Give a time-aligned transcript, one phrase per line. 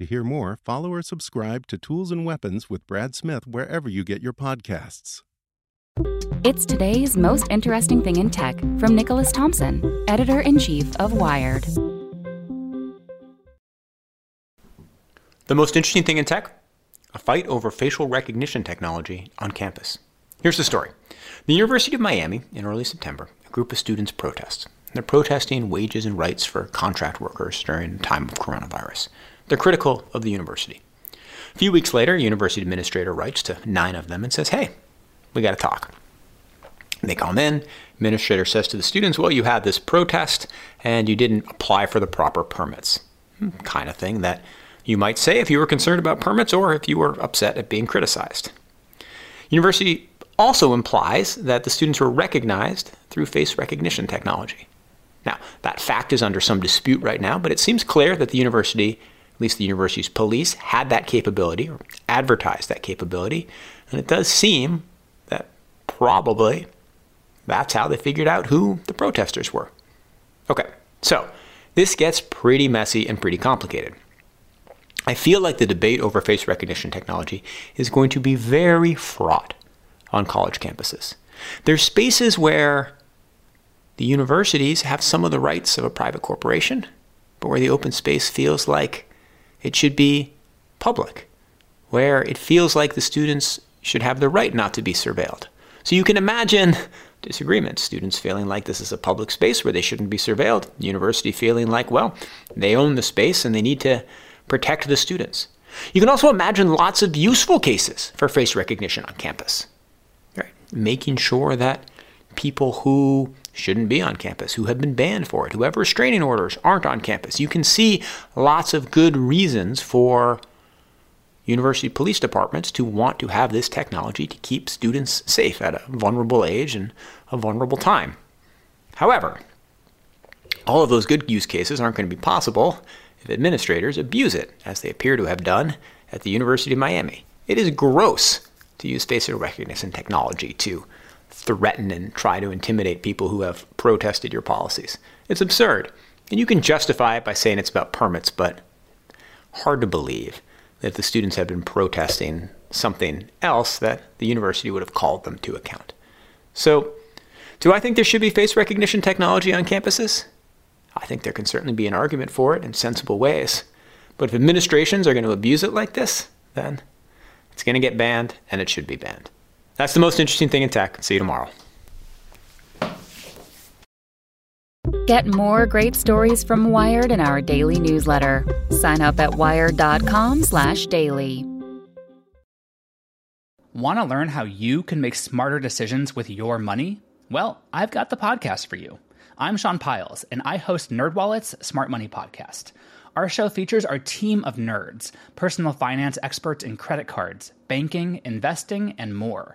[0.00, 4.04] To hear more, follow or subscribe to Tools and Weapons with Brad Smith wherever you
[4.04, 5.22] get your podcasts.
[6.44, 11.64] It's today's most interesting thing in tech from Nicholas Thompson, editor in chief of Wired.
[15.46, 16.62] The most interesting thing in tech?
[17.12, 19.98] A fight over facial recognition technology on campus.
[20.44, 20.90] Here's the story.
[21.46, 24.68] The University of Miami, in early September, a group of students protest.
[24.94, 29.08] They're protesting wages and rights for contract workers during the time of coronavirus.
[29.48, 30.80] They're critical of the university.
[31.54, 34.70] A few weeks later, a university administrator writes to nine of them and says, Hey,
[35.34, 35.94] we got to talk.
[37.02, 37.64] They come in.
[37.94, 40.46] Administrator says to the students, Well, you had this protest
[40.84, 43.00] and you didn't apply for the proper permits.
[43.38, 44.42] Hmm, kind of thing that
[44.84, 47.68] you might say if you were concerned about permits or if you were upset at
[47.68, 48.52] being criticized.
[49.50, 54.68] University also implies that the students were recognized through face recognition technology.
[55.26, 58.38] Now, that fact is under some dispute right now, but it seems clear that the
[58.38, 59.00] university,
[59.38, 61.78] at least the university's police, had that capability or
[62.08, 63.46] advertised that capability.
[63.88, 64.82] And it does seem
[65.28, 65.46] that
[65.86, 66.66] probably
[67.46, 69.70] that's how they figured out who the protesters were.
[70.50, 70.66] Okay,
[71.02, 71.30] so
[71.76, 73.94] this gets pretty messy and pretty complicated.
[75.06, 77.44] I feel like the debate over face recognition technology
[77.76, 79.54] is going to be very fraught
[80.12, 81.14] on college campuses.
[81.64, 82.92] There's spaces where
[83.98, 86.86] the universities have some of the rights of a private corporation,
[87.38, 89.07] but where the open space feels like
[89.62, 90.32] it should be
[90.78, 91.28] public,
[91.90, 95.46] where it feels like the students should have the right not to be surveilled.
[95.84, 96.76] So you can imagine
[97.22, 97.82] disagreements.
[97.82, 100.68] Students feeling like this is a public space where they shouldn't be surveilled.
[100.78, 102.14] University feeling like, well,
[102.56, 104.04] they own the space and they need to
[104.46, 105.48] protect the students.
[105.92, 109.66] You can also imagine lots of useful cases for face recognition on campus.
[110.36, 110.52] Right?
[110.72, 111.90] Making sure that
[112.36, 116.22] people who shouldn't be on campus, who have been banned for it, who have restraining
[116.22, 117.40] orders, aren't on campus.
[117.40, 118.02] You can see
[118.36, 120.40] lots of good reasons for
[121.44, 125.82] university police departments to want to have this technology to keep students safe at a
[125.88, 126.92] vulnerable age and
[127.32, 128.16] a vulnerable time.
[128.96, 129.40] However,
[130.66, 132.84] all of those good use cases aren't going to be possible
[133.22, 135.76] if administrators abuse it, as they appear to have done
[136.12, 137.24] at the University of Miami.
[137.46, 138.46] It is gross
[138.78, 140.84] to use facial recognition technology to
[141.30, 144.98] threaten and try to intimidate people who have protested your policies.
[145.28, 145.92] It's absurd.
[146.30, 148.60] And you can justify it by saying it's about permits, but
[149.52, 150.42] hard to believe
[150.80, 155.38] that the students had been protesting something else that the university would have called them
[155.38, 155.92] to account.
[156.52, 156.92] So,
[157.60, 160.26] do I think there should be face recognition technology on campuses?
[160.96, 163.64] I think there can certainly be an argument for it in sensible ways.
[164.16, 166.82] But if administrations are going to abuse it like this, then
[167.52, 169.30] it's going to get banned and it should be banned.
[169.78, 171.02] That's the most interesting thing in tech.
[171.02, 171.48] See you tomorrow.
[175.06, 178.44] Get more great stories from Wired in our daily newsletter.
[178.70, 181.46] Sign up at wired.com/daily.
[183.72, 187.00] Want to learn how you can make smarter decisions with your money?
[187.30, 188.98] Well, I've got the podcast for you.
[189.38, 192.72] I'm Sean Pyles, and I host NerdWallet's Smart Money Podcast.
[193.14, 198.94] Our show features our team of nerds, personal finance experts in credit cards, banking, investing,
[198.98, 199.54] and more.